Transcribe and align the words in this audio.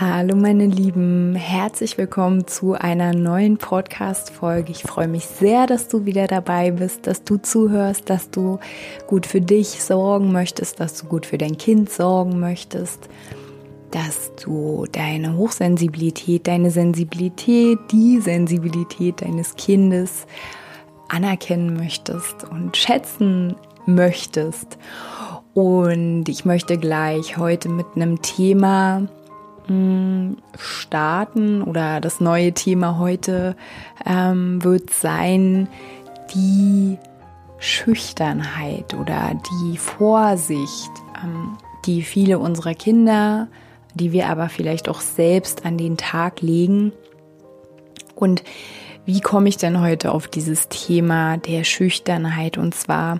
Hallo 0.00 0.34
meine 0.34 0.66
Lieben, 0.66 1.36
herzlich 1.36 1.96
willkommen 1.98 2.48
zu 2.48 2.72
einer 2.72 3.14
neuen 3.14 3.58
Podcast-Folge. 3.58 4.72
Ich 4.72 4.82
freue 4.82 5.06
mich 5.06 5.24
sehr, 5.24 5.68
dass 5.68 5.86
du 5.86 6.04
wieder 6.04 6.26
dabei 6.26 6.72
bist, 6.72 7.06
dass 7.06 7.22
du 7.22 7.36
zuhörst, 7.36 8.10
dass 8.10 8.28
du 8.28 8.58
gut 9.06 9.24
für 9.24 9.40
dich 9.40 9.68
sorgen 9.84 10.32
möchtest, 10.32 10.80
dass 10.80 11.00
du 11.00 11.06
gut 11.06 11.26
für 11.26 11.38
dein 11.38 11.56
Kind 11.58 11.90
sorgen 11.90 12.40
möchtest, 12.40 13.08
dass 13.92 14.34
du 14.34 14.84
deine 14.90 15.36
Hochsensibilität, 15.36 16.48
deine 16.48 16.72
Sensibilität, 16.72 17.78
die 17.92 18.20
Sensibilität 18.20 19.22
deines 19.22 19.54
Kindes 19.54 20.26
anerkennen 21.08 21.72
möchtest 21.72 22.42
und 22.50 22.76
schätzen 22.76 23.54
möchtest. 23.86 24.76
Und 25.52 26.28
ich 26.28 26.44
möchte 26.44 26.78
gleich 26.78 27.36
heute 27.36 27.68
mit 27.68 27.86
einem 27.94 28.20
Thema 28.22 29.08
starten 30.58 31.62
oder 31.62 32.00
das 32.00 32.20
neue 32.20 32.52
Thema 32.52 32.98
heute 32.98 33.56
ähm, 34.04 34.62
wird 34.62 34.90
sein 34.90 35.68
die 36.34 36.98
Schüchternheit 37.58 38.92
oder 38.94 39.40
die 39.62 39.78
Vorsicht, 39.78 40.90
ähm, 41.22 41.56
die 41.86 42.02
viele 42.02 42.38
unserer 42.38 42.74
Kinder, 42.74 43.48
die 43.94 44.12
wir 44.12 44.28
aber 44.28 44.48
vielleicht 44.48 44.88
auch 44.88 45.00
selbst 45.00 45.64
an 45.64 45.78
den 45.78 45.96
Tag 45.96 46.42
legen. 46.42 46.92
Und 48.14 48.44
wie 49.06 49.20
komme 49.20 49.48
ich 49.48 49.56
denn 49.56 49.80
heute 49.80 50.12
auf 50.12 50.28
dieses 50.28 50.68
Thema 50.68 51.38
der 51.38 51.64
Schüchternheit? 51.64 52.58
Und 52.58 52.74
zwar 52.74 53.18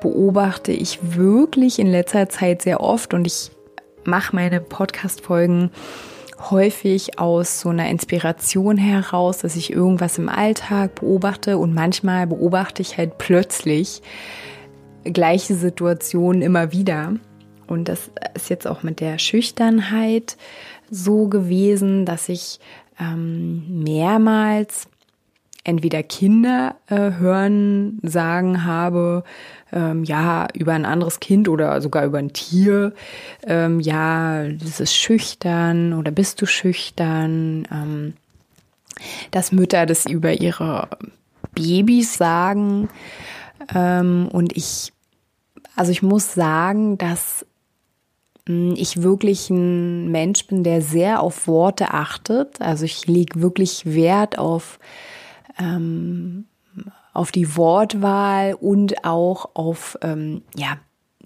beobachte 0.00 0.72
ich 0.72 1.16
wirklich 1.16 1.78
in 1.78 1.86
letzter 1.86 2.28
Zeit 2.28 2.62
sehr 2.62 2.80
oft 2.80 3.14
und 3.14 3.26
ich 3.26 3.50
mache 4.04 4.34
meine 4.34 4.60
Podcast-Folgen 4.60 5.70
häufig 6.50 7.18
aus 7.18 7.60
so 7.60 7.68
einer 7.68 7.90
Inspiration 7.90 8.78
heraus, 8.78 9.38
dass 9.38 9.56
ich 9.56 9.72
irgendwas 9.72 10.18
im 10.18 10.28
Alltag 10.28 10.94
beobachte 10.96 11.58
und 11.58 11.74
manchmal 11.74 12.26
beobachte 12.26 12.82
ich 12.82 12.96
halt 12.96 13.18
plötzlich 13.18 14.00
gleiche 15.04 15.54
Situationen 15.54 16.42
immer 16.42 16.72
wieder. 16.72 17.14
Und 17.66 17.88
das 17.88 18.10
ist 18.34 18.50
jetzt 18.50 18.66
auch 18.66 18.82
mit 18.82 19.00
der 19.00 19.18
Schüchternheit 19.18 20.36
so 20.90 21.28
gewesen, 21.28 22.04
dass 22.04 22.28
ich 22.28 22.58
ähm, 22.98 23.82
mehrmals 23.82 24.88
entweder 25.64 26.02
Kinder 26.02 26.76
äh, 26.88 27.12
hören, 27.18 27.98
sagen 28.02 28.64
habe, 28.64 29.24
ähm, 29.72 30.04
ja, 30.04 30.48
über 30.54 30.72
ein 30.72 30.86
anderes 30.86 31.20
Kind 31.20 31.48
oder 31.48 31.80
sogar 31.80 32.04
über 32.04 32.18
ein 32.18 32.32
Tier, 32.32 32.92
ähm, 33.46 33.80
ja, 33.80 34.48
das 34.48 34.80
ist 34.80 34.94
schüchtern 34.94 35.92
oder 35.92 36.10
bist 36.10 36.40
du 36.40 36.46
schüchtern, 36.46 37.68
ähm, 37.70 38.14
dass 39.30 39.52
Mütter 39.52 39.86
das 39.86 40.06
über 40.06 40.40
ihre 40.40 40.88
Babys 41.54 42.14
sagen. 42.14 42.88
Ähm, 43.74 44.28
und 44.32 44.56
ich, 44.56 44.92
also 45.76 45.92
ich 45.92 46.02
muss 46.02 46.34
sagen, 46.34 46.96
dass 46.98 47.44
hm, 48.46 48.74
ich 48.76 49.02
wirklich 49.02 49.50
ein 49.50 50.10
Mensch 50.10 50.46
bin, 50.46 50.64
der 50.64 50.82
sehr 50.82 51.22
auf 51.22 51.46
Worte 51.46 51.92
achtet. 51.92 52.60
Also 52.60 52.84
ich 52.84 53.06
lege 53.06 53.40
wirklich 53.40 53.82
Wert 53.84 54.38
auf 54.38 54.78
ähm, 55.60 56.46
auf 57.12 57.32
die 57.32 57.56
Wortwahl 57.56 58.54
und 58.54 59.04
auch 59.04 59.50
auf 59.54 59.98
ähm, 60.02 60.42
ja 60.56 60.78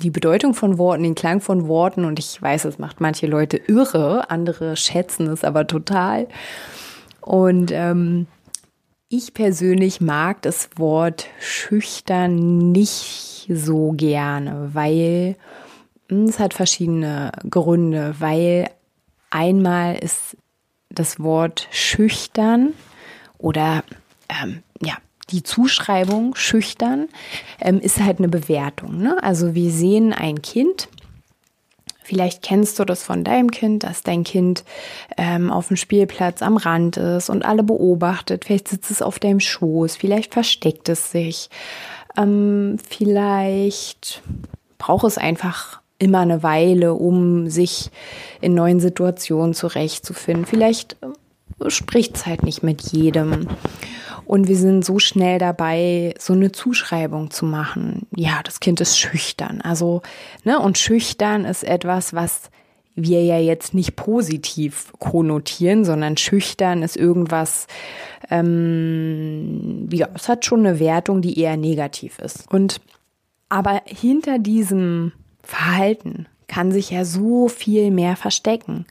die 0.02 0.10
Bedeutung 0.10 0.54
von 0.54 0.78
Worten, 0.78 1.04
den 1.04 1.14
Klang 1.14 1.40
von 1.40 1.68
Worten. 1.68 2.04
Und 2.04 2.18
ich 2.18 2.40
weiß, 2.40 2.64
es 2.64 2.78
macht 2.78 3.00
manche 3.00 3.26
Leute 3.26 3.56
irre, 3.56 4.30
andere 4.30 4.76
schätzen 4.76 5.28
es 5.28 5.44
aber 5.44 5.66
total. 5.66 6.26
Und 7.20 7.70
ähm, 7.72 8.26
ich 9.08 9.34
persönlich 9.34 10.00
mag 10.00 10.42
das 10.42 10.70
Wort 10.76 11.26
schüchtern 11.38 12.72
nicht 12.72 13.46
so 13.48 13.92
gerne, 13.92 14.70
weil 14.72 15.36
hm, 16.08 16.24
es 16.24 16.38
hat 16.38 16.54
verschiedene 16.54 17.30
Gründe, 17.48 18.16
weil 18.18 18.70
einmal 19.30 19.96
ist 19.96 20.36
das 20.90 21.20
Wort 21.20 21.68
schüchtern 21.70 22.72
oder 23.38 23.84
ähm, 24.28 24.62
ja, 24.80 24.94
die 25.30 25.42
Zuschreibung 25.42 26.34
schüchtern 26.34 27.08
ähm, 27.60 27.80
ist 27.80 28.00
halt 28.00 28.18
eine 28.18 28.28
Bewertung. 28.28 28.98
Ne? 28.98 29.16
Also 29.22 29.54
wir 29.54 29.70
sehen 29.70 30.12
ein 30.12 30.42
Kind, 30.42 30.88
Vielleicht 32.06 32.42
kennst 32.42 32.78
du 32.78 32.84
das 32.84 33.02
von 33.02 33.24
deinem 33.24 33.50
Kind, 33.50 33.82
dass 33.82 34.02
dein 34.02 34.24
Kind 34.24 34.62
ähm, 35.16 35.50
auf 35.50 35.68
dem 35.68 35.78
Spielplatz 35.78 36.42
am 36.42 36.58
Rand 36.58 36.98
ist 36.98 37.30
und 37.30 37.46
alle 37.46 37.62
beobachtet. 37.62 38.44
Vielleicht 38.44 38.68
sitzt 38.68 38.90
es 38.90 39.00
auf 39.00 39.18
deinem 39.18 39.40
Schoß, 39.40 39.96
vielleicht 39.96 40.34
versteckt 40.34 40.90
es 40.90 41.10
sich, 41.10 41.48
ähm, 42.18 42.76
vielleicht 42.86 44.20
braucht 44.76 45.06
es 45.06 45.16
einfach 45.16 45.80
immer 45.98 46.20
eine 46.20 46.42
Weile, 46.42 46.92
um 46.92 47.48
sich 47.48 47.90
in 48.42 48.52
neuen 48.54 48.80
Situationen 48.80 49.54
zurechtzufinden. 49.54 50.44
Vielleicht 50.44 50.98
äh, 51.00 51.70
spricht 51.70 52.16
es 52.16 52.26
halt 52.26 52.42
nicht 52.42 52.62
mit 52.62 52.82
jedem. 52.92 53.48
Und 54.26 54.48
wir 54.48 54.56
sind 54.56 54.84
so 54.84 54.98
schnell 54.98 55.38
dabei, 55.38 56.14
so 56.18 56.32
eine 56.32 56.52
Zuschreibung 56.52 57.30
zu 57.30 57.44
machen. 57.44 58.06
Ja, 58.14 58.40
das 58.42 58.60
Kind 58.60 58.80
ist 58.80 58.98
schüchtern. 58.98 59.60
Also, 59.60 60.02
ne, 60.44 60.58
und 60.58 60.78
schüchtern 60.78 61.44
ist 61.44 61.64
etwas, 61.64 62.14
was 62.14 62.50
wir 62.96 63.24
ja 63.24 63.38
jetzt 63.38 63.74
nicht 63.74 63.96
positiv 63.96 64.92
konnotieren, 64.98 65.84
sondern 65.84 66.16
schüchtern 66.16 66.82
ist 66.82 66.96
irgendwas, 66.96 67.66
ähm, 68.30 69.88
ja, 69.90 70.08
es 70.14 70.28
hat 70.28 70.44
schon 70.44 70.60
eine 70.60 70.78
Wertung, 70.78 71.20
die 71.20 71.38
eher 71.38 71.56
negativ 71.56 72.18
ist. 72.18 72.50
Und 72.52 72.80
aber 73.48 73.82
hinter 73.84 74.38
diesem 74.38 75.12
Verhalten 75.42 76.26
kann 76.48 76.72
sich 76.72 76.90
ja 76.90 77.04
so 77.04 77.48
viel 77.48 77.90
mehr 77.90 78.16
verstecken. 78.16 78.86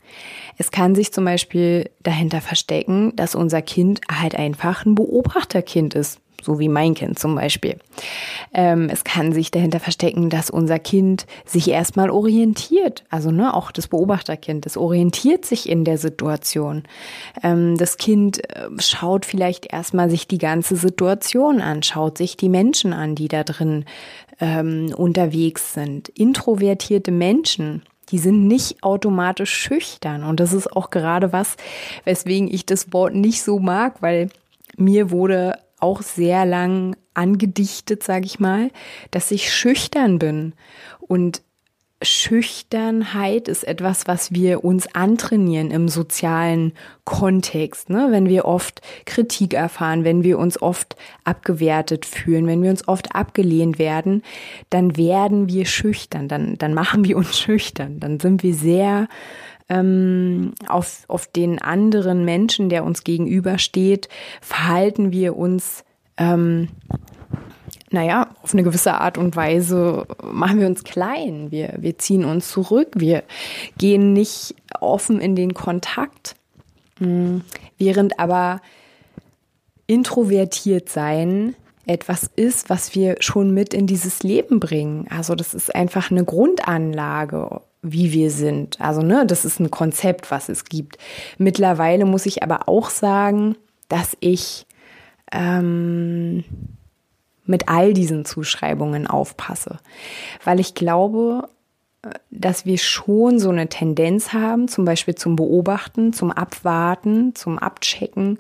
Es 0.58 0.72
kann 0.72 0.96
sich 0.96 1.14
zum 1.14 1.26
Beispiel 1.26 1.90
dahinter 2.02 2.42
verstecken, 2.42 3.16
dass 3.16 3.36
unser 3.36 3.62
Kind 3.62 4.02
halt 4.12 4.36
einfach 4.36 4.86
ein 4.86 4.96
Beobachterkind 4.96 5.94
ist, 5.96 6.20
so 6.44 6.60
wie 6.60 6.70
mein 6.70 6.94
Kind 6.94 7.18
zum 7.18 7.36
Beispiel. 7.36 7.78
Ähm, 8.54 8.90
es 8.92 9.04
kann 9.04 9.32
sich 9.34 9.50
dahinter 9.50 9.80
verstecken, 9.80 10.30
dass 10.30 10.50
unser 10.50 10.80
Kind 10.80 11.26
sich 11.46 11.70
erstmal 11.70 12.10
orientiert. 12.10 13.04
Also 13.10 13.32
ne, 13.32 13.54
auch 13.54 13.72
das 13.72 13.88
Beobachterkind, 13.88 14.66
das 14.66 14.78
orientiert 14.78 15.46
sich 15.46 15.70
in 15.70 15.86
der 15.86 15.98
Situation. 15.98 16.84
Ähm, 17.42 17.78
das 17.78 17.98
Kind 17.98 18.44
äh, 18.50 18.70
schaut 18.80 19.26
vielleicht 19.26 19.72
erstmal 19.72 20.10
sich 20.10 20.28
die 20.28 20.38
ganze 20.38 20.76
Situation 20.76 21.62
an, 21.62 21.84
schaut 21.84 22.18
sich 22.18 22.38
die 22.38 22.50
Menschen 22.50 22.94
an, 22.94 23.16
die 23.16 23.28
da 23.28 23.44
drin 23.44 23.86
ähm, 24.40 24.94
unterwegs 24.96 25.74
sind. 25.74 26.10
Introvertierte 26.10 27.12
Menschen, 27.12 27.84
die 28.10 28.20
sind 28.20 28.48
nicht 28.48 28.84
automatisch 28.84 29.54
schüchtern. 29.54 30.24
Und 30.24 30.40
das 30.40 30.54
ist 30.54 30.72
auch 30.76 30.90
gerade 30.90 31.34
was, 31.34 31.56
weswegen 32.04 32.48
ich 32.52 32.66
das 32.66 32.94
Wort 32.94 33.16
nicht 33.16 33.44
so 33.44 33.60
mag, 33.60 34.02
weil 34.02 34.30
mir 34.78 35.12
wurde 35.12 35.60
auch 35.80 36.02
sehr 36.02 36.46
lang 36.46 36.96
angedichtet, 37.14 38.04
sage 38.04 38.26
ich 38.26 38.40
mal, 38.40 38.70
dass 39.12 39.32
ich 39.32 39.54
schüchtern 39.54 40.20
bin. 40.20 40.54
Und 41.00 41.42
Schüchternheit 42.04 43.48
ist 43.48 43.64
etwas, 43.64 44.08
was 44.08 44.32
wir 44.32 44.64
uns 44.64 44.94
antrainieren 44.94 45.72
im 45.72 45.88
sozialen 45.88 46.74
Kontext. 47.06 47.90
Ne? 47.90 48.08
Wenn 48.12 48.28
wir 48.28 48.46
oft 48.46 48.82
Kritik 49.06 49.54
erfahren, 49.54 50.04
wenn 50.04 50.24
wir 50.24 50.40
uns 50.40 50.62
oft 50.62 50.96
abgewertet 51.24 52.06
fühlen, 52.06 52.48
wenn 52.48 52.62
wir 52.62 52.70
uns 52.70 52.88
oft 52.88 53.16
abgelehnt 53.16 53.80
werden, 53.80 54.24
dann 54.70 54.98
werden 54.98 55.48
wir 55.48 55.66
schüchtern, 55.66 56.28
dann, 56.28 56.58
dann 56.58 56.74
machen 56.74 57.06
wir 57.06 57.18
uns 57.18 57.38
schüchtern, 57.38 58.00
dann 58.00 58.20
sind 58.20 58.44
wir 58.44 58.54
sehr 58.54 59.08
ähm, 59.70 60.54
auf, 60.68 61.06
auf 61.08 61.28
den 61.28 61.62
anderen 61.62 62.26
Menschen, 62.26 62.70
der 62.70 62.84
uns 62.84 63.04
gegenübersteht, 63.04 64.10
verhalten 64.42 65.12
wir 65.12 65.38
uns 65.38 65.84
ähm, 66.18 66.70
naja, 67.94 68.30
auf 68.42 68.54
eine 68.54 68.64
gewisse 68.64 68.96
Art 68.96 69.18
und 69.18 69.36
Weise 69.36 70.06
machen 70.24 70.60
wir 70.60 70.68
uns 70.68 70.84
klein. 70.84 71.52
Wir, 71.52 71.76
wir 71.78 71.98
ziehen 71.98 72.26
uns 72.26 72.50
zurück. 72.50 72.90
Wir 72.96 73.24
gehen 73.78 74.14
nicht 74.14 74.56
offen 74.80 75.22
in 75.22 75.36
den 75.36 75.54
Kontakt. 75.54 76.36
Hm, 76.98 77.42
während 77.78 78.20
aber 78.20 78.62
introvertiert 79.88 80.90
sein 80.90 81.56
etwas 81.86 82.30
ist, 82.36 82.70
was 82.70 82.96
wir 82.96 83.18
schon 83.20 83.54
mit 83.54 83.74
in 83.74 83.88
dieses 83.88 84.24
Leben 84.24 84.60
bringen. 84.60 85.06
Also 85.10 85.36
das 85.36 85.54
ist 85.54 85.76
einfach 85.76 86.10
eine 86.10 86.24
Grundanlage, 86.24 87.62
wie 87.82 88.12
wir 88.14 88.32
sind. 88.32 88.80
Also 88.80 89.02
ne, 89.02 89.26
das 89.28 89.46
ist 89.46 89.60
ein 89.60 89.70
Konzept, 89.70 90.32
was 90.32 90.50
es 90.50 90.66
gibt. 90.66 90.98
Mittlerweile 91.38 92.06
muss 92.06 92.26
ich 92.26 92.42
aber 92.42 92.70
auch 92.70 92.90
sagen, 92.90 93.56
dass 93.90 94.16
ich 94.22 94.66
ähm, 95.32 96.44
mit 97.46 97.68
all 97.68 97.94
diesen 97.94 98.26
Zuschreibungen 98.26 99.08
aufpasse, 99.08 99.80
weil 100.44 100.60
ich 100.60 100.76
glaube, 100.76 101.50
dass 102.30 102.66
wir 102.66 102.78
schon 102.78 103.40
so 103.40 103.50
eine 103.50 103.70
Tendenz 103.70 104.34
haben, 104.34 104.68
zum 104.68 104.86
Beispiel 104.86 105.16
zum 105.16 105.36
Beobachten, 105.36 106.12
zum 106.12 106.32
Abwarten, 106.32 107.34
zum 107.34 107.58
Abchecken, 107.58 108.40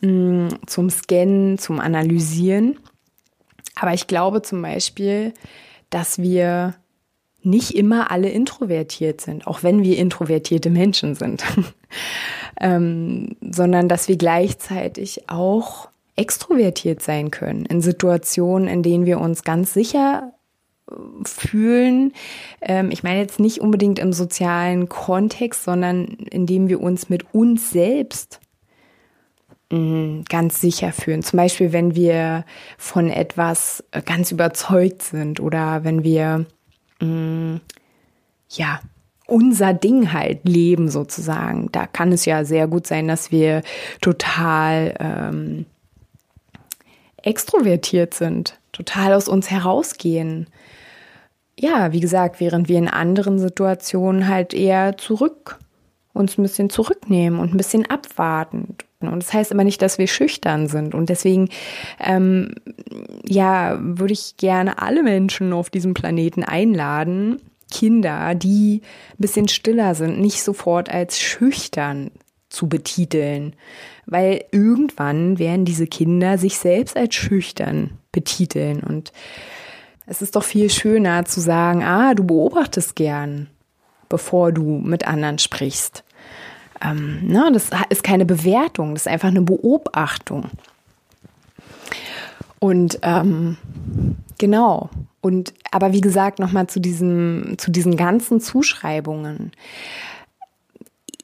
mm, 0.00 0.48
zum 0.66 0.90
Scannen, 0.90 1.58
zum 1.58 1.80
Analysieren. 1.80 2.78
Aber 3.74 3.92
ich 3.94 4.06
glaube 4.06 4.42
zum 4.42 4.62
Beispiel, 4.62 5.34
dass 5.90 6.18
wir 6.18 6.74
nicht 7.42 7.72
immer 7.72 8.10
alle 8.10 8.30
introvertiert 8.30 9.20
sind, 9.20 9.46
auch 9.46 9.62
wenn 9.62 9.82
wir 9.82 9.98
introvertierte 9.98 10.70
Menschen 10.70 11.14
sind, 11.14 11.44
ähm, 12.60 13.36
sondern 13.40 13.88
dass 13.88 14.08
wir 14.08 14.16
gleichzeitig 14.16 15.28
auch 15.28 15.88
extrovertiert 16.16 17.02
sein 17.02 17.30
können 17.30 17.66
in 17.66 17.80
Situationen, 17.80 18.68
in 18.68 18.82
denen 18.82 19.06
wir 19.06 19.20
uns 19.20 19.42
ganz 19.42 19.74
sicher 19.74 20.32
fühlen. 21.24 22.12
Ähm, 22.60 22.90
ich 22.90 23.02
meine 23.02 23.20
jetzt 23.20 23.40
nicht 23.40 23.60
unbedingt 23.60 23.98
im 23.98 24.12
sozialen 24.12 24.88
Kontext, 24.88 25.64
sondern 25.64 26.04
indem 26.30 26.68
wir 26.68 26.80
uns 26.80 27.08
mit 27.08 27.34
uns 27.34 27.70
selbst 27.70 28.40
mm, 29.70 30.22
ganz 30.28 30.60
sicher 30.60 30.92
fühlen. 30.92 31.22
Zum 31.22 31.38
Beispiel, 31.38 31.72
wenn 31.72 31.94
wir 31.94 32.44
von 32.76 33.08
etwas 33.08 33.82
äh, 33.92 34.02
ganz 34.02 34.30
überzeugt 34.30 35.02
sind 35.02 35.40
oder 35.40 35.84
wenn 35.84 36.04
wir 36.04 36.46
mm, 37.00 37.56
ja 38.50 38.80
unser 39.26 39.72
Ding 39.72 40.12
halt 40.12 40.46
leben 40.46 40.90
sozusagen. 40.90 41.72
Da 41.72 41.86
kann 41.86 42.12
es 42.12 42.26
ja 42.26 42.44
sehr 42.44 42.68
gut 42.68 42.86
sein, 42.86 43.08
dass 43.08 43.30
wir 43.30 43.62
total 44.02 44.94
ähm, 45.00 45.64
extrovertiert 47.24 48.14
sind, 48.14 48.58
total 48.72 49.12
aus 49.14 49.28
uns 49.28 49.50
herausgehen 49.50 50.46
ja, 51.58 51.92
wie 51.92 52.00
gesagt, 52.00 52.40
während 52.40 52.68
wir 52.68 52.78
in 52.78 52.88
anderen 52.88 53.38
Situationen 53.38 54.28
halt 54.28 54.54
eher 54.54 54.96
zurück 54.96 55.58
uns 56.12 56.38
ein 56.38 56.42
bisschen 56.42 56.70
zurücknehmen 56.70 57.40
und 57.40 57.52
ein 57.52 57.56
bisschen 57.56 57.86
abwarten. 57.86 58.76
Und 59.00 59.22
das 59.22 59.32
heißt 59.32 59.52
aber 59.52 59.64
nicht, 59.64 59.82
dass 59.82 59.98
wir 59.98 60.06
schüchtern 60.06 60.68
sind. 60.68 60.94
Und 60.94 61.08
deswegen, 61.08 61.48
ähm, 61.98 62.54
ja, 63.26 63.76
würde 63.80 64.12
ich 64.12 64.36
gerne 64.36 64.80
alle 64.80 65.02
Menschen 65.02 65.52
auf 65.52 65.70
diesem 65.70 65.92
Planeten 65.92 66.44
einladen, 66.44 67.42
Kinder, 67.70 68.36
die 68.36 68.82
ein 69.10 69.18
bisschen 69.18 69.48
stiller 69.48 69.96
sind, 69.96 70.20
nicht 70.20 70.42
sofort 70.42 70.88
als 70.88 71.18
schüchtern 71.18 72.12
zu 72.54 72.68
betiteln. 72.68 73.54
Weil 74.06 74.44
irgendwann 74.50 75.38
werden 75.38 75.64
diese 75.64 75.86
Kinder 75.86 76.38
sich 76.38 76.58
selbst 76.58 76.96
als 76.96 77.14
schüchtern 77.14 77.98
betiteln. 78.12 78.80
Und 78.80 79.12
es 80.06 80.22
ist 80.22 80.36
doch 80.36 80.44
viel 80.44 80.70
schöner 80.70 81.24
zu 81.24 81.40
sagen, 81.40 81.82
ah, 81.82 82.14
du 82.14 82.24
beobachtest 82.24 82.96
gern, 82.96 83.48
bevor 84.08 84.52
du 84.52 84.78
mit 84.78 85.06
anderen 85.06 85.38
sprichst. 85.38 86.04
Ähm, 86.82 87.26
ne, 87.26 87.50
das 87.52 87.70
ist 87.88 88.02
keine 88.02 88.26
Bewertung, 88.26 88.94
das 88.94 89.02
ist 89.06 89.12
einfach 89.12 89.28
eine 89.28 89.42
Beobachtung. 89.42 90.50
Und 92.58 92.98
ähm, 93.02 93.56
genau. 94.38 94.90
Und 95.20 95.54
aber 95.70 95.92
wie 95.92 96.00
gesagt, 96.00 96.38
nochmal 96.38 96.66
zu 96.66 96.80
diesem, 96.80 97.54
zu 97.56 97.70
diesen 97.70 97.96
ganzen 97.96 98.40
Zuschreibungen. 98.40 99.52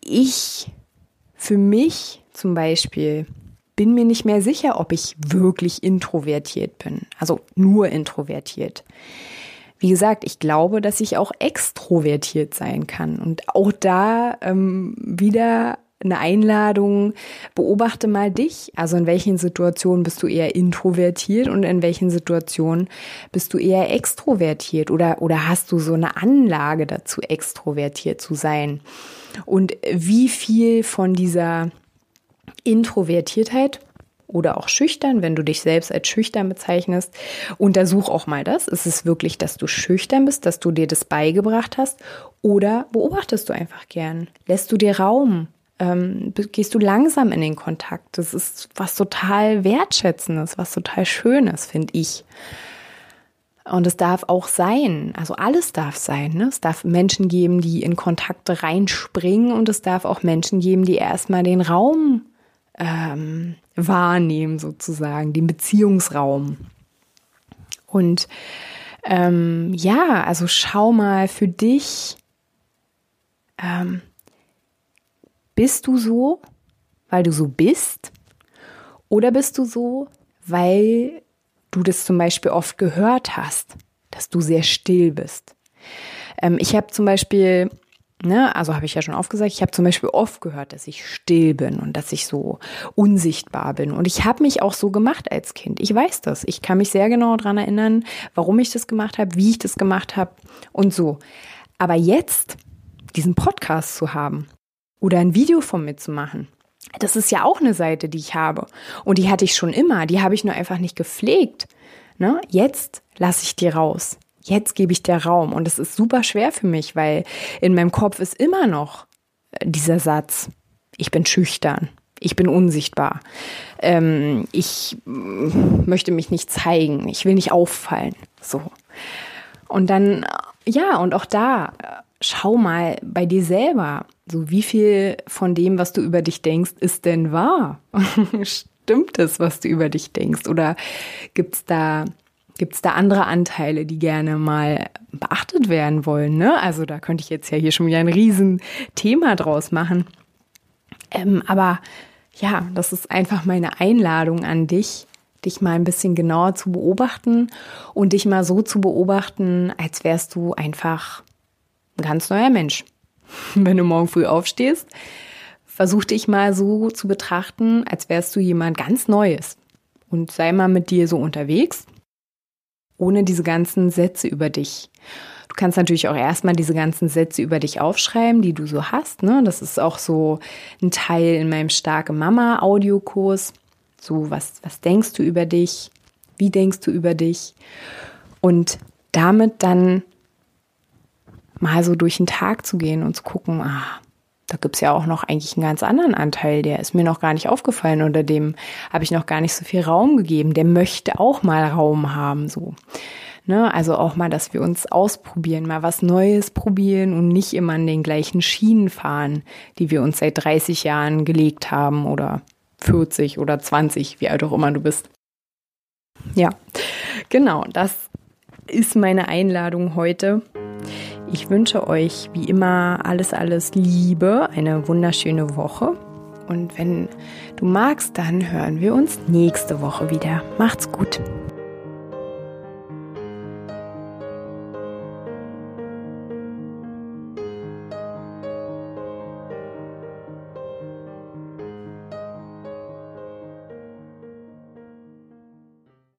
Ich 0.02 0.70
für 1.40 1.56
mich 1.56 2.22
zum 2.34 2.52
Beispiel 2.52 3.24
bin 3.74 3.94
mir 3.94 4.04
nicht 4.04 4.26
mehr 4.26 4.42
sicher, 4.42 4.78
ob 4.78 4.92
ich 4.92 5.16
wirklich 5.26 5.82
introvertiert 5.82 6.76
bin. 6.76 7.06
Also 7.18 7.40
nur 7.54 7.88
introvertiert. 7.88 8.84
Wie 9.78 9.88
gesagt, 9.88 10.24
ich 10.24 10.38
glaube, 10.38 10.82
dass 10.82 11.00
ich 11.00 11.16
auch 11.16 11.32
extrovertiert 11.38 12.52
sein 12.52 12.86
kann. 12.86 13.18
Und 13.18 13.48
auch 13.48 13.72
da 13.72 14.36
ähm, 14.42 14.94
wieder 14.98 15.78
eine 16.02 16.18
Einladung, 16.18 17.14
beobachte 17.54 18.08
mal 18.08 18.30
dich. 18.30 18.72
Also 18.76 18.96
in 18.96 19.06
welchen 19.06 19.36
Situationen 19.36 20.02
bist 20.02 20.22
du 20.22 20.26
eher 20.26 20.54
introvertiert 20.54 21.48
und 21.48 21.62
in 21.62 21.82
welchen 21.82 22.10
Situationen 22.10 22.88
bist 23.32 23.52
du 23.52 23.58
eher 23.58 23.90
extrovertiert 23.90 24.90
oder, 24.90 25.20
oder 25.20 25.48
hast 25.48 25.70
du 25.72 25.78
so 25.78 25.94
eine 25.94 26.16
Anlage 26.16 26.86
dazu, 26.86 27.20
extrovertiert 27.20 28.20
zu 28.20 28.34
sein? 28.34 28.80
Und 29.44 29.76
wie 29.92 30.28
viel 30.28 30.82
von 30.82 31.14
dieser 31.14 31.70
Introvertiertheit 32.64 33.80
oder 34.26 34.58
auch 34.58 34.68
schüchtern, 34.68 35.22
wenn 35.22 35.34
du 35.34 35.42
dich 35.42 35.60
selbst 35.60 35.92
als 35.92 36.08
schüchtern 36.08 36.48
bezeichnest. 36.48 37.12
Untersuch 37.58 38.08
auch 38.08 38.26
mal 38.26 38.44
das. 38.44 38.68
Ist 38.68 38.86
es 38.86 39.04
wirklich, 39.04 39.38
dass 39.38 39.56
du 39.56 39.66
schüchtern 39.66 40.24
bist, 40.24 40.46
dass 40.46 40.60
du 40.60 40.70
dir 40.70 40.86
das 40.86 41.04
beigebracht 41.04 41.78
hast? 41.78 41.98
Oder 42.42 42.86
beobachtest 42.92 43.48
du 43.48 43.52
einfach 43.52 43.88
gern? 43.88 44.28
Lässt 44.46 44.70
du 44.70 44.76
dir 44.76 44.98
Raum? 45.00 45.48
Ähm, 45.80 46.34
gehst 46.52 46.74
du 46.74 46.78
langsam 46.78 47.32
in 47.32 47.40
den 47.40 47.56
Kontakt? 47.56 48.18
Das 48.18 48.34
ist 48.34 48.68
was 48.76 48.94
total 48.94 49.64
Wertschätzendes, 49.64 50.58
was 50.58 50.72
total 50.72 51.06
Schönes, 51.06 51.66
finde 51.66 51.94
ich. 51.94 52.24
Und 53.64 53.86
es 53.86 53.96
darf 53.96 54.24
auch 54.26 54.46
sein, 54.46 55.14
also 55.16 55.34
alles 55.34 55.72
darf 55.72 55.96
sein. 55.96 56.32
Ne? 56.32 56.48
Es 56.48 56.60
darf 56.60 56.84
Menschen 56.84 57.28
geben, 57.28 57.60
die 57.60 57.82
in 57.82 57.96
Kontakte 57.96 58.62
reinspringen 58.62 59.52
und 59.52 59.68
es 59.68 59.80
darf 59.80 60.04
auch 60.04 60.22
Menschen 60.22 60.60
geben, 60.60 60.84
die 60.84 60.96
erstmal 60.96 61.42
den 61.42 61.60
Raum 61.60 62.26
ähm, 62.78 63.54
wahrnehmen, 63.76 64.58
sozusagen, 64.58 65.32
den 65.32 65.46
Beziehungsraum. 65.46 66.58
Und 67.86 68.28
ähm, 69.04 69.72
ja, 69.74 70.24
also 70.24 70.46
schau 70.46 70.92
mal 70.92 71.28
für 71.28 71.48
dich, 71.48 72.16
ähm, 73.62 74.02
bist 75.60 75.86
du 75.86 75.98
so, 75.98 76.40
weil 77.10 77.22
du 77.22 77.32
so 77.32 77.46
bist? 77.46 78.12
Oder 79.10 79.30
bist 79.30 79.58
du 79.58 79.66
so, 79.66 80.08
weil 80.46 81.20
du 81.70 81.82
das 81.82 82.06
zum 82.06 82.16
Beispiel 82.16 82.50
oft 82.50 82.78
gehört 82.78 83.36
hast, 83.36 83.76
dass 84.10 84.30
du 84.30 84.40
sehr 84.40 84.62
still 84.62 85.12
bist? 85.12 85.54
Ähm, 86.40 86.56
ich 86.58 86.74
habe 86.74 86.86
zum 86.86 87.04
Beispiel 87.04 87.68
Ne, 88.22 88.54
also 88.54 88.74
habe 88.74 88.84
ich 88.84 88.94
ja 88.94 89.00
schon 89.00 89.14
oft 89.14 89.30
gesagt, 89.30 89.50
ich 89.50 89.62
habe 89.62 89.72
zum 89.72 89.84
Beispiel 89.84 90.10
oft 90.10 90.42
gehört, 90.42 90.74
dass 90.74 90.86
ich 90.86 91.06
still 91.06 91.54
bin 91.54 91.78
und 91.78 91.94
dass 91.94 92.12
ich 92.12 92.26
so 92.26 92.58
unsichtbar 92.94 93.72
bin. 93.72 93.92
Und 93.92 94.06
ich 94.06 94.24
habe 94.24 94.42
mich 94.42 94.60
auch 94.60 94.74
so 94.74 94.90
gemacht 94.90 95.32
als 95.32 95.54
Kind. 95.54 95.80
Ich 95.80 95.94
weiß 95.94 96.20
das. 96.20 96.44
Ich 96.44 96.60
kann 96.60 96.76
mich 96.76 96.90
sehr 96.90 97.08
genau 97.08 97.36
daran 97.38 97.56
erinnern, 97.56 98.04
warum 98.34 98.58
ich 98.58 98.70
das 98.72 98.86
gemacht 98.86 99.16
habe, 99.16 99.36
wie 99.36 99.50
ich 99.50 99.58
das 99.58 99.76
gemacht 99.76 100.16
habe 100.18 100.32
und 100.72 100.92
so. 100.92 101.18
Aber 101.78 101.94
jetzt 101.94 102.58
diesen 103.14 103.34
Podcast 103.34 103.96
zu 103.96 104.12
haben 104.12 104.46
oder 105.00 105.18
ein 105.18 105.34
Video 105.34 105.60
von 105.60 105.84
mir 105.84 105.96
zu 105.96 106.12
machen, 106.12 106.48
das 106.98 107.16
ist 107.16 107.30
ja 107.30 107.44
auch 107.44 107.60
eine 107.60 107.74
Seite, 107.74 108.08
die 108.08 108.18
ich 108.18 108.34
habe. 108.34 108.66
Und 109.04 109.18
die 109.18 109.28
hatte 109.28 109.44
ich 109.44 109.54
schon 109.54 109.72
immer. 109.72 110.06
Die 110.06 110.22
habe 110.22 110.34
ich 110.34 110.44
nur 110.44 110.54
einfach 110.54 110.78
nicht 110.78 110.96
gepflegt. 110.96 111.68
Ne? 112.18 112.40
Jetzt 112.48 113.02
lasse 113.18 113.44
ich 113.44 113.54
die 113.54 113.68
raus 113.68 114.18
jetzt 114.42 114.74
gebe 114.74 114.92
ich 114.92 115.02
dir 115.02 115.16
Raum. 115.16 115.52
Und 115.52 115.66
es 115.66 115.78
ist 115.78 115.96
super 115.96 116.22
schwer 116.22 116.52
für 116.52 116.66
mich, 116.66 116.96
weil 116.96 117.24
in 117.60 117.74
meinem 117.74 117.92
Kopf 117.92 118.20
ist 118.20 118.34
immer 118.34 118.66
noch 118.66 119.06
äh, 119.52 119.66
dieser 119.66 119.98
Satz, 119.98 120.50
ich 120.96 121.10
bin 121.10 121.26
schüchtern, 121.26 121.88
ich 122.18 122.36
bin 122.36 122.48
unsichtbar, 122.48 123.20
ähm, 123.80 124.46
ich 124.52 124.96
mm, 125.04 125.84
möchte 125.86 126.12
mich 126.12 126.30
nicht 126.30 126.50
zeigen, 126.50 127.08
ich 127.08 127.24
will 127.24 127.34
nicht 127.34 127.52
auffallen. 127.52 128.14
So. 128.40 128.62
Und 129.68 129.88
dann, 129.88 130.26
ja, 130.66 130.98
und 130.98 131.14
auch 131.14 131.24
da, 131.24 131.72
äh, 131.78 131.86
schau 132.20 132.56
mal 132.56 132.96
bei 133.02 133.26
dir 133.26 133.44
selber, 133.44 134.06
so 134.30 134.50
wie 134.50 134.62
viel 134.62 135.16
von 135.26 135.54
dem, 135.54 135.78
was 135.78 135.92
du 135.92 136.00
über 136.00 136.22
dich 136.22 136.42
denkst, 136.42 136.72
ist 136.80 137.04
denn 137.04 137.32
wahr? 137.32 137.80
Stimmt 138.42 139.18
es, 139.18 139.40
was 139.40 139.60
du 139.60 139.68
über 139.68 139.88
dich 139.88 140.12
denkst? 140.12 140.48
Oder 140.48 140.76
gibt 141.34 141.54
es 141.54 141.64
da 141.64 142.04
Gibt 142.60 142.84
da 142.84 142.90
andere 142.90 143.24
Anteile, 143.24 143.86
die 143.86 143.98
gerne 143.98 144.36
mal 144.36 144.90
beachtet 145.12 145.70
werden 145.70 146.04
wollen? 146.04 146.36
Ne? 146.36 146.60
Also 146.60 146.84
da 146.84 147.00
könnte 147.00 147.22
ich 147.22 147.30
jetzt 147.30 147.50
ja 147.50 147.56
hier 147.56 147.72
schon 147.72 147.86
wieder 147.86 147.96
ein 147.96 148.06
Riesenthema 148.06 149.34
draus 149.34 149.72
machen. 149.72 150.04
Ähm, 151.10 151.42
aber 151.46 151.80
ja, 152.34 152.68
das 152.74 152.92
ist 152.92 153.10
einfach 153.10 153.46
meine 153.46 153.80
Einladung 153.80 154.44
an 154.44 154.66
dich, 154.66 155.06
dich 155.42 155.62
mal 155.62 155.72
ein 155.72 155.84
bisschen 155.84 156.14
genauer 156.14 156.54
zu 156.54 156.70
beobachten 156.70 157.48
und 157.94 158.12
dich 158.12 158.26
mal 158.26 158.44
so 158.44 158.60
zu 158.60 158.82
beobachten, 158.82 159.72
als 159.78 160.04
wärst 160.04 160.34
du 160.34 160.52
einfach 160.52 161.22
ein 161.96 162.04
ganz 162.04 162.28
neuer 162.28 162.50
Mensch. 162.50 162.84
Wenn 163.54 163.76
du 163.76 163.84
morgen 163.84 164.08
früh 164.08 164.26
aufstehst, 164.26 164.86
versuch 165.64 166.04
dich 166.04 166.28
mal 166.28 166.54
so 166.54 166.90
zu 166.90 167.08
betrachten, 167.08 167.84
als 167.86 168.08
wärst 168.08 168.34
du 168.36 168.40
jemand 168.40 168.76
ganz 168.76 169.08
Neues. 169.08 169.56
Und 170.08 170.32
sei 170.32 170.52
mal 170.52 170.68
mit 170.68 170.90
dir 170.90 171.06
so 171.06 171.18
unterwegs, 171.18 171.86
ohne 172.96 173.22
diese 173.22 173.44
ganzen 173.44 173.90
Sätze 173.90 174.26
über 174.26 174.50
dich. 174.50 174.90
Du 175.48 175.54
kannst 175.56 175.76
natürlich 175.76 176.08
auch 176.08 176.16
erstmal 176.16 176.54
diese 176.54 176.74
ganzen 176.74 177.08
Sätze 177.08 177.42
über 177.42 177.58
dich 177.58 177.80
aufschreiben, 177.80 178.42
die 178.42 178.52
du 178.52 178.66
so 178.66 178.92
hast. 178.92 179.22
Ne? 179.22 179.42
Das 179.44 179.62
ist 179.62 179.80
auch 179.80 179.98
so 179.98 180.38
ein 180.82 180.90
Teil 180.90 181.34
in 181.34 181.48
meinem 181.48 181.70
starke 181.70 182.12
Mama 182.12 182.60
Audiokurs. 182.60 183.52
So, 184.00 184.30
was, 184.30 184.54
was 184.62 184.80
denkst 184.80 185.12
du 185.14 185.22
über 185.22 185.46
dich? 185.46 185.90
Wie 186.38 186.50
denkst 186.50 186.80
du 186.80 186.90
über 186.90 187.14
dich? 187.14 187.54
Und 188.40 188.78
damit 189.12 189.62
dann 189.62 190.02
mal 191.60 191.84
so 191.84 191.94
durch 191.94 192.16
den 192.16 192.26
Tag 192.26 192.66
zu 192.66 192.78
gehen 192.78 193.02
und 193.02 193.16
zu 193.16 193.22
gucken, 193.22 193.60
ah, 193.60 194.00
da 194.50 194.56
gibt's 194.56 194.80
ja 194.80 194.92
auch 194.92 195.06
noch 195.06 195.22
eigentlich 195.22 195.56
einen 195.56 195.66
ganz 195.66 195.82
anderen 195.82 196.14
Anteil, 196.14 196.62
der 196.62 196.80
ist 196.80 196.94
mir 196.94 197.04
noch 197.04 197.20
gar 197.20 197.34
nicht 197.34 197.48
aufgefallen 197.48 198.02
oder 198.02 198.22
dem 198.22 198.56
habe 198.92 199.04
ich 199.04 199.12
noch 199.12 199.26
gar 199.26 199.40
nicht 199.40 199.54
so 199.54 199.64
viel 199.64 199.80
Raum 199.80 200.16
gegeben. 200.16 200.54
Der 200.54 200.64
möchte 200.64 201.20
auch 201.20 201.42
mal 201.42 201.64
Raum 201.68 202.14
haben, 202.14 202.48
so. 202.48 202.74
Ne? 203.46 203.72
Also 203.72 203.96
auch 203.96 204.16
mal, 204.16 204.28
dass 204.28 204.52
wir 204.52 204.60
uns 204.60 204.90
ausprobieren, 204.90 205.66
mal 205.66 205.82
was 205.82 206.02
Neues 206.02 206.50
probieren 206.50 207.14
und 207.14 207.28
nicht 207.28 207.54
immer 207.54 207.74
an 207.74 207.86
den 207.86 208.02
gleichen 208.02 208.42
Schienen 208.42 208.90
fahren, 208.90 209.42
die 209.78 209.90
wir 209.90 210.02
uns 210.02 210.18
seit 210.18 210.44
30 210.44 210.84
Jahren 210.84 211.24
gelegt 211.24 211.70
haben 211.70 212.06
oder 212.06 212.42
40 212.78 213.38
oder 213.38 213.58
20, 213.58 214.20
wie 214.20 214.28
alt 214.28 214.42
auch 214.42 214.52
immer 214.52 214.70
du 214.72 214.80
bist. 214.80 215.08
Ja, 216.34 216.50
genau, 217.28 217.64
das 217.72 218.09
ist 218.70 218.96
meine 218.96 219.28
Einladung 219.28 219.94
heute. 219.96 220.42
Ich 221.32 221.50
wünsche 221.50 221.86
euch 221.86 222.30
wie 222.32 222.44
immer 222.44 223.00
alles, 223.04 223.32
alles 223.32 223.74
Liebe, 223.74 224.48
eine 224.54 224.88
wunderschöne 224.88 225.56
Woche. 225.56 225.96
Und 226.48 226.76
wenn 226.78 227.08
du 227.56 227.64
magst, 227.64 228.18
dann 228.18 228.50
hören 228.50 228.80
wir 228.80 228.94
uns 228.94 229.18
nächste 229.28 229.80
Woche 229.80 230.10
wieder. 230.10 230.42
Macht's 230.58 230.90
gut. 230.90 231.20